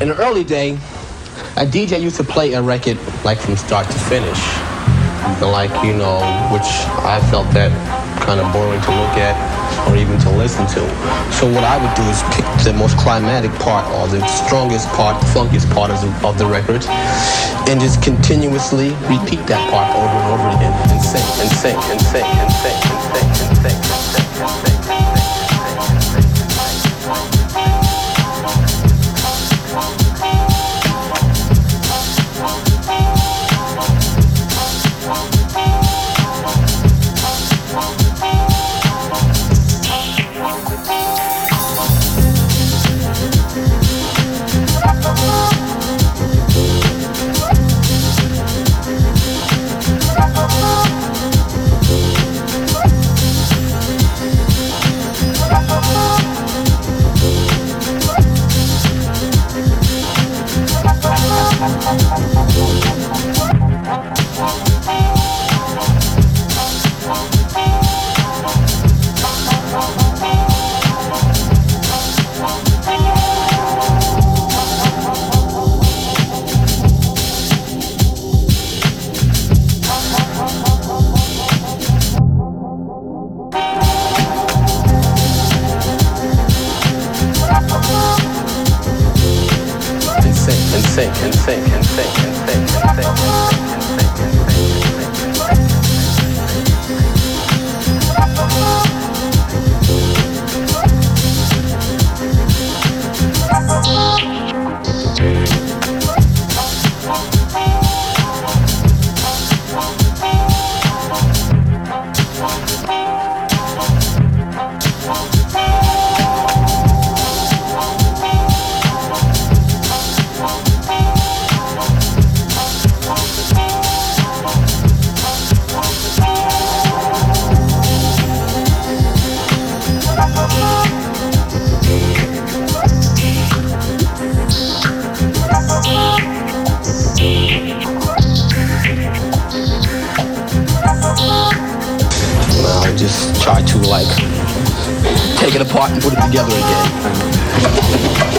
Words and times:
in 0.00 0.08
the 0.08 0.16
early 0.18 0.44
day, 0.44 0.72
a 1.56 1.66
DJ 1.66 2.00
used 2.00 2.16
to 2.16 2.24
play 2.24 2.52
a 2.54 2.62
record 2.62 2.98
like 3.24 3.38
from 3.38 3.56
start 3.56 3.86
to 3.86 3.98
finish. 4.10 4.38
And 5.24 5.40
Like, 5.40 5.72
you 5.84 5.94
know, 5.94 6.20
which 6.52 6.68
I 7.04 7.20
felt 7.30 7.48
that 7.54 7.72
kind 8.20 8.40
of 8.40 8.52
boring 8.52 8.80
to 8.80 8.90
look 8.90 9.16
at 9.18 9.36
or 9.88 9.96
even 9.96 10.18
to 10.20 10.30
listen 10.30 10.66
to. 10.66 10.82
So 11.32 11.46
what 11.46 11.64
I 11.64 11.76
would 11.78 11.94
do 11.96 12.02
is 12.08 12.22
pick 12.34 12.46
the 12.64 12.72
most 12.72 12.96
climatic 12.98 13.52
part 13.60 13.86
or 13.94 14.08
the 14.08 14.24
strongest 14.26 14.88
part, 14.90 15.20
the 15.20 15.26
funkiest 15.28 15.72
part 15.72 15.90
of 15.90 16.00
the, 16.00 16.10
of 16.26 16.38
the 16.38 16.46
record 16.46 16.84
and 17.68 17.80
just 17.80 18.02
continuously 18.02 18.90
repeat 19.08 19.40
that 19.46 19.62
part 19.70 19.88
over 19.96 20.16
and 20.16 20.26
over 20.34 20.48
again 20.56 20.72
and 20.90 21.00
sing 21.00 21.24
and 21.40 21.50
sing 21.50 21.76
and 21.90 22.00
sing 22.00 22.24
and 22.24 22.52
sing 22.60 22.78
and 22.84 23.00
sing 23.14 23.28
and 23.30 23.56
sing 23.62 23.76
and 23.76 23.98
sing 24.12 24.66
and 24.66 24.84
sing. 24.84 25.03
try 143.44 143.60
to 143.60 143.76
like 143.76 144.08
take 145.36 145.54
it 145.54 145.60
apart 145.60 145.90
and 145.90 146.02
put 146.02 146.14
it 146.14 146.22
together 146.22 146.48
again. 146.48 148.33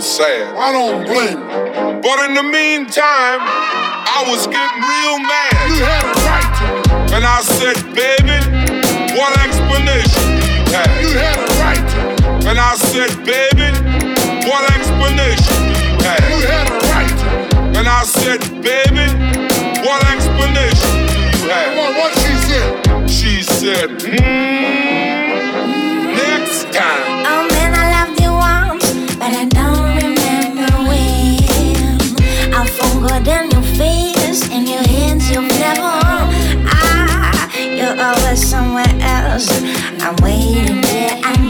so 0.00 0.24
sad. 0.24 0.54
I 0.56 0.72
don't 0.72 1.04
blame. 1.06 1.40
But 2.02 2.28
in 2.28 2.34
the 2.34 2.42
meantime, 2.42 3.40
I 3.40 4.24
was 4.28 4.46
getting 4.46 4.82
real 4.84 5.18
mad. 5.20 5.56
You 5.68 5.80
had 5.84 6.04
a 6.04 6.14
right 6.28 6.52
to. 6.60 7.16
And 7.16 7.24
I 7.24 7.40
said, 7.40 7.76
baby, 7.94 8.38
what 9.16 9.32
explanation 9.40 10.36
do 10.36 10.46
you 10.52 10.64
have? 10.76 10.92
You 11.00 11.12
had 11.16 11.36
a 11.36 11.48
right 11.64 11.86
to. 11.92 12.00
And 12.48 12.58
I 12.58 12.74
said, 12.76 13.10
baby, 13.24 13.72
what 14.48 14.62
explanation 14.76 15.56
do 15.64 15.76
you 15.80 15.98
have? 16.04 16.24
You 16.28 16.40
had 16.44 16.66
a 16.68 16.78
right 16.92 17.16
to. 17.22 17.78
And 17.78 17.88
I 17.88 18.02
said, 18.04 18.40
baby, 18.62 19.06
what 19.80 20.00
explanation 20.12 20.92
do 21.08 21.16
you 21.24 21.48
have? 21.48 21.72
Come 21.72 21.78
on, 21.78 21.92
what 21.96 22.12
she 22.20 22.32
said? 22.44 23.10
She 23.10 23.42
said, 23.42 23.90
mmm. 24.00 25.25
More 33.08 33.20
than 33.20 33.50
your 33.52 33.62
face 33.62 34.50
and 34.50 34.68
your 34.68 34.82
hands 34.82 35.30
you've 35.30 35.48
never 35.60 35.92
ah 36.66 37.48
you're 37.54 37.96
always 38.02 38.44
somewhere 38.44 38.92
else. 39.00 39.48
I'm 40.02 40.16
waiting 40.16 40.80
there 40.80 41.20
i 41.22 41.45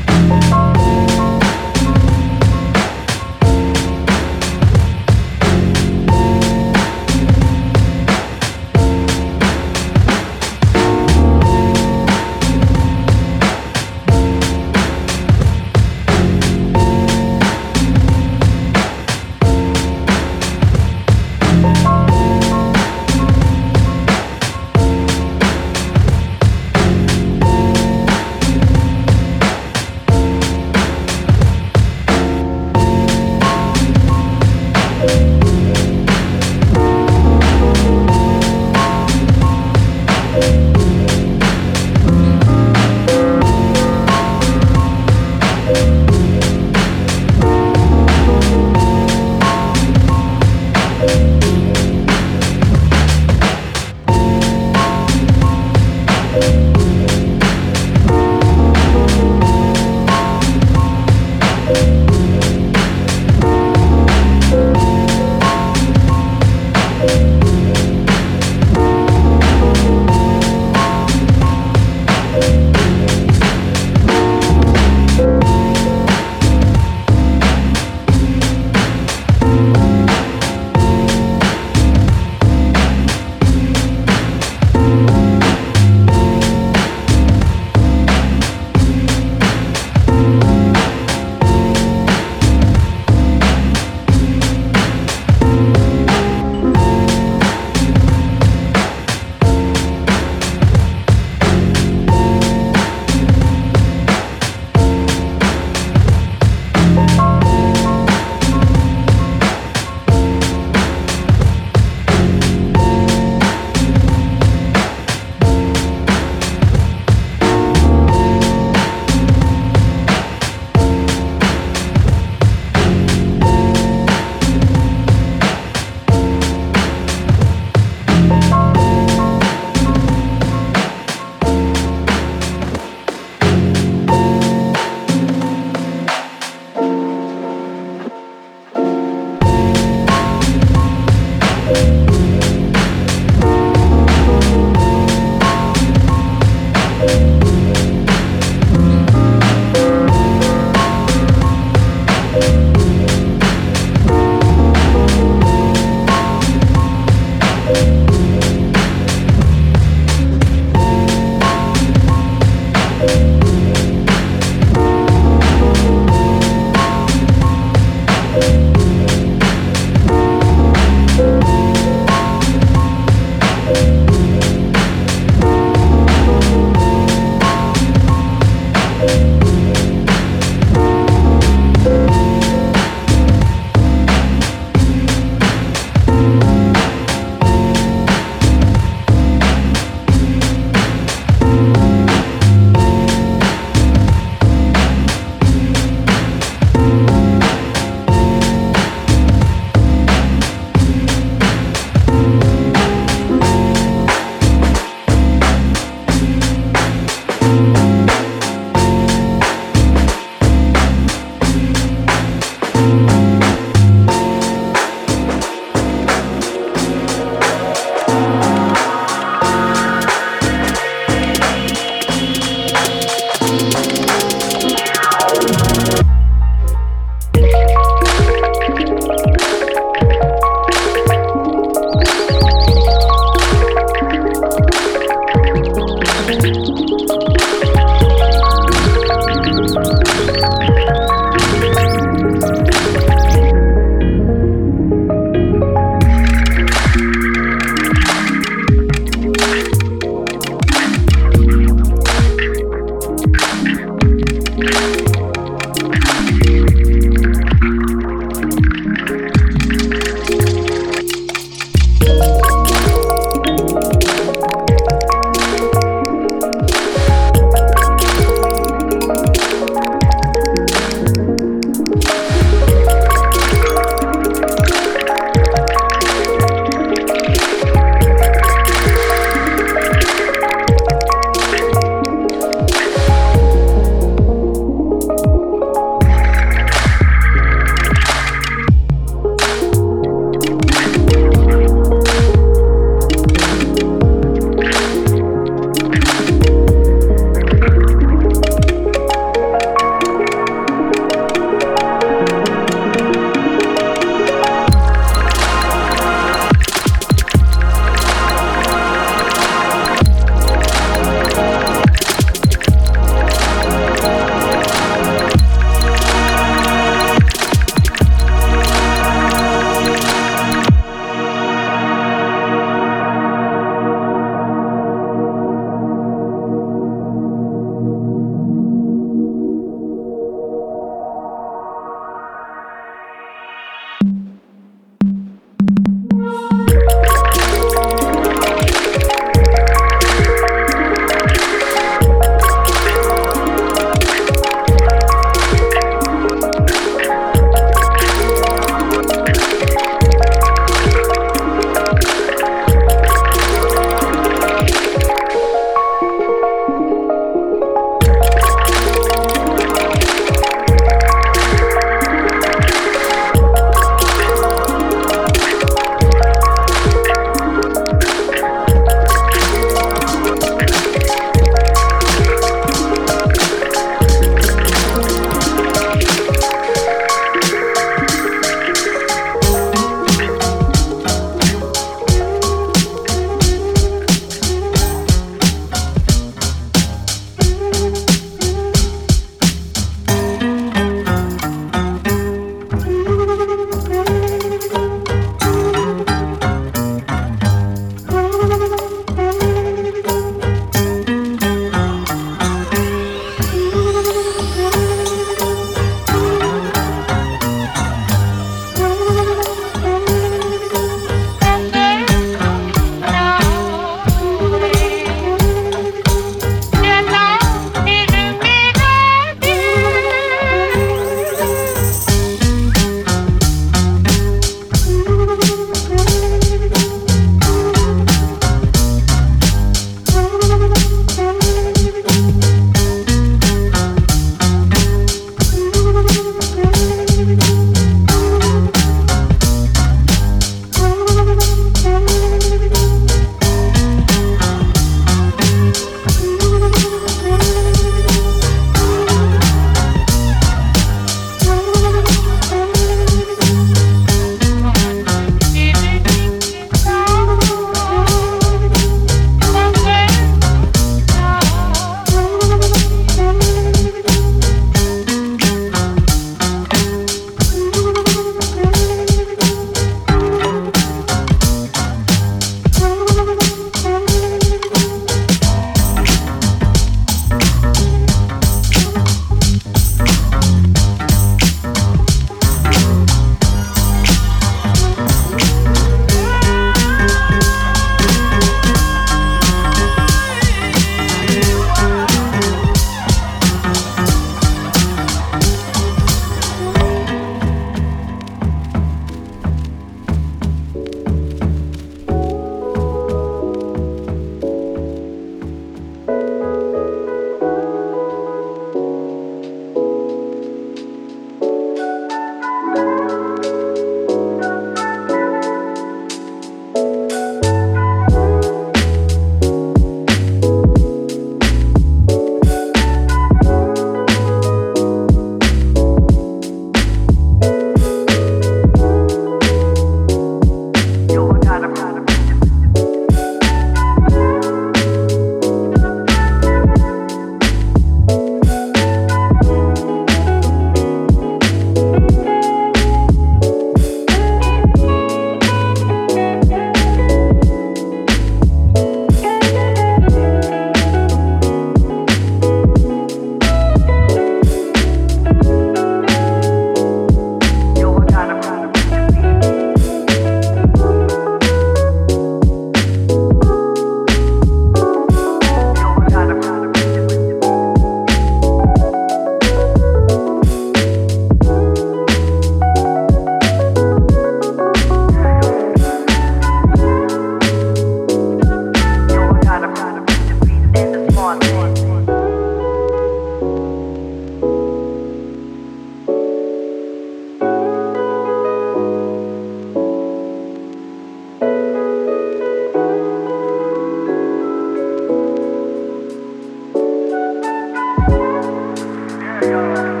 Thank. 599.41 600.00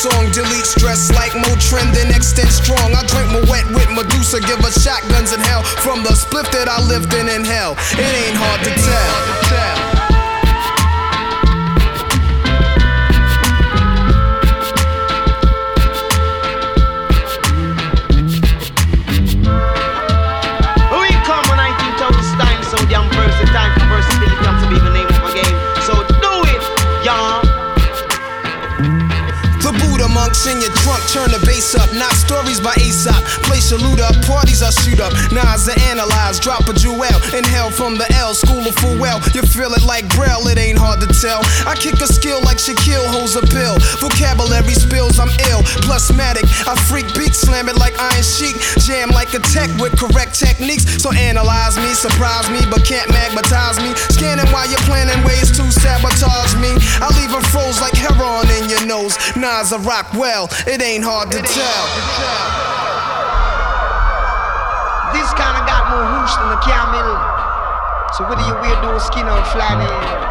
Song, 0.00 0.32
delete 0.32 0.64
stress 0.64 1.12
like 1.12 1.32
Motrin, 1.32 1.92
then 1.92 2.08
extend 2.08 2.48
strong. 2.48 2.96
I 2.96 3.04
drink 3.04 3.28
my 3.36 3.44
wet 3.52 3.68
with 3.68 3.90
Medusa, 3.92 4.40
give 4.40 4.64
us 4.64 4.80
shotguns 4.80 5.34
in 5.34 5.40
hell 5.40 5.62
from 5.84 6.02
the 6.02 6.16
spliff 6.16 6.48
that 6.56 6.68
I 6.72 6.80
lived 6.80 7.12
in 7.12 7.28
in 7.28 7.44
hell. 7.44 7.76
It 8.00 8.08
ain't 8.08 8.36
hard 8.40 8.64
to 8.64 8.72
tell. 8.80 8.99
Up. 31.74 31.92
Not 31.94 32.12
stories 32.12 32.60
by 32.60 32.74
Aesop. 32.80 33.20
Your 33.70 33.78
loot 33.78 34.00
up, 34.00 34.18
parties 34.26 34.66
I 34.66 34.70
shoot 34.82 34.98
up. 34.98 35.14
Nas 35.30 35.70
I 35.70 35.78
analyze, 35.94 36.40
drop 36.40 36.66
a 36.66 36.74
jewel. 36.74 37.06
Inhale 37.30 37.70
from 37.70 37.94
the 37.94 38.08
L, 38.18 38.34
school 38.34 38.66
of 38.66 38.74
full 38.82 38.98
well. 38.98 39.22
You 39.30 39.46
feel 39.46 39.70
it 39.78 39.86
like 39.86 40.10
Braille, 40.10 40.42
it 40.50 40.58
ain't 40.58 40.74
hard 40.78 40.98
to 40.98 41.06
tell. 41.06 41.38
I 41.70 41.78
kick 41.78 41.94
a 42.02 42.08
skill 42.10 42.42
like 42.42 42.58
Shaquille 42.58 43.06
holds 43.06 43.38
a 43.38 43.46
pill. 43.46 43.78
Vocabulary 44.02 44.74
spills, 44.74 45.22
I'm 45.22 45.30
ill. 45.54 45.62
Plus 45.86 46.10
matic, 46.10 46.50
I 46.66 46.74
freak 46.90 47.06
beat, 47.14 47.30
slam 47.30 47.70
it 47.70 47.78
like 47.78 47.94
Iron 47.94 48.26
Sheik. 48.26 48.58
Jam 48.82 49.14
like 49.14 49.30
a 49.38 49.42
tech 49.54 49.70
with 49.78 49.94
correct 49.94 50.34
techniques. 50.34 50.98
So 50.98 51.14
analyze 51.14 51.78
me, 51.78 51.94
surprise 51.94 52.50
me, 52.50 52.66
but 52.66 52.82
can't 52.82 53.06
magnetize 53.14 53.78
me. 53.78 53.94
Scanning 54.10 54.50
while 54.50 54.66
you're 54.66 54.82
planning 54.82 55.22
ways 55.22 55.54
to 55.54 55.62
sabotage 55.70 56.58
me. 56.58 56.74
I 56.98 57.06
leave 57.22 57.30
a 57.30 57.42
froze 57.54 57.78
like 57.78 57.94
heroin 57.94 58.50
in 58.58 58.66
your 58.66 58.82
nose. 58.82 59.14
Nas, 59.38 59.70
I 59.70 59.78
rock 59.86 60.10
well, 60.18 60.50
it 60.66 60.82
ain't 60.82 61.06
hard 61.06 61.30
to 61.30 61.38
tell. 61.38 61.59
This 65.12 65.28
kind 65.34 65.56
of 65.58 65.66
got 65.66 65.90
more 65.90 66.06
whoosh 66.14 66.34
than 66.36 66.48
the 66.48 66.60
camel. 66.64 67.08
So 68.16 68.24
whether 68.28 68.46
you 68.46 68.54
wear 68.62 68.80
those 68.82 69.04
skin 69.06 69.26
or 69.26 69.42
flying 69.52 70.29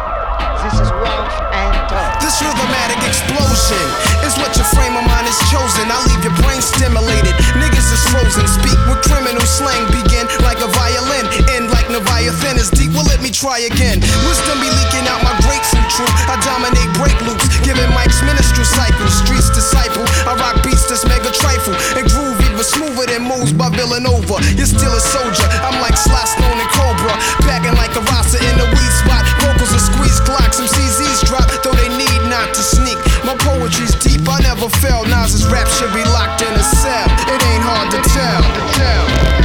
this 0.60 0.76
is 0.76 0.90
rough 0.92 1.32
and 1.56 1.72
tough. 1.88 2.20
This 2.20 2.36
rhythmatic 2.44 3.00
explosion 3.08 3.86
is 4.28 4.36
what 4.36 4.52
your 4.56 4.68
frame 4.76 4.92
of 4.92 5.04
mind 5.08 5.24
is 5.24 5.38
chosen. 5.48 5.88
I 5.88 5.96
leave 6.04 6.20
your 6.20 6.36
brain 6.44 6.60
stimulated. 6.60 7.32
Niggas 7.56 7.88
is 7.88 8.02
frozen. 8.12 8.44
Speak 8.44 8.76
with 8.84 9.00
criminal 9.08 9.42
slang. 9.48 9.88
Begin 9.88 10.28
like 10.44 10.60
a 10.60 10.68
violin. 10.68 11.24
End 11.56 11.72
like 11.72 11.88
Leviathan 11.88 12.60
is 12.60 12.68
deep. 12.70 12.92
Well, 12.92 13.08
let 13.08 13.24
me 13.24 13.32
try 13.32 13.64
again. 13.64 14.04
Wisdom 14.28 14.60
be 14.60 14.68
leaking 14.68 15.08
out 15.08 15.24
my 15.24 15.32
grapes 15.48 15.72
and 15.72 15.84
truth. 15.88 16.12
I 16.28 16.36
dominate 16.44 16.92
break 17.00 17.16
loops. 17.24 17.48
Giving 17.64 17.88
Mike's 17.96 18.20
ministry 18.20 18.68
cycles. 18.68 19.16
Streets 19.24 19.48
disciple. 19.48 20.04
I 20.28 20.36
rock 20.36 20.60
beats 20.60 20.84
that's 20.92 21.08
mega 21.08 21.32
trifle. 21.32 21.72
And 21.96 22.04
groove 22.12 22.36
even 22.44 22.60
smoother 22.60 23.08
than 23.08 23.24
moves 23.24 23.56
by 23.56 23.72
Villanova. 23.72 24.44
You're 24.60 24.68
still 24.68 24.92
a 24.92 25.00
soldier. 25.00 25.48
I'm 25.64 25.80
like 25.80 25.96
Sly 25.96 26.20
Stone 26.28 26.60
and 26.60 26.70
Cobra. 26.76 27.16
Packing 27.48 27.74
like 27.80 27.96
a 27.96 28.04
Rasta 28.12 28.36
in 28.44 28.54
the 28.60 28.68
weed 28.76 28.92
spot. 29.00 29.24
Vocals 29.70 29.88
are 29.88 29.92
squeeze 29.92 30.20
clock. 30.20 30.52
Some 30.52 30.66
CZs 30.66 31.26
drop, 31.26 31.48
though 31.62 31.72
they 31.72 31.88
need 31.88 32.28
not 32.28 32.54
to 32.54 32.62
sneak. 32.62 32.98
My 33.24 33.36
poetry's 33.36 33.94
deep, 33.94 34.28
I 34.28 34.40
never 34.40 34.68
fell. 34.68 35.04
Nas's 35.04 35.46
rap 35.46 35.68
should 35.68 35.92
be 35.92 36.04
locked 36.04 36.42
in 36.42 36.52
a 36.54 36.62
cell. 36.62 37.06
It 37.28 37.42
ain't 37.42 37.62
hard 37.62 37.90
to 37.92 38.00
tell. 38.10 38.42
To 38.42 38.74
tell. 38.78 39.39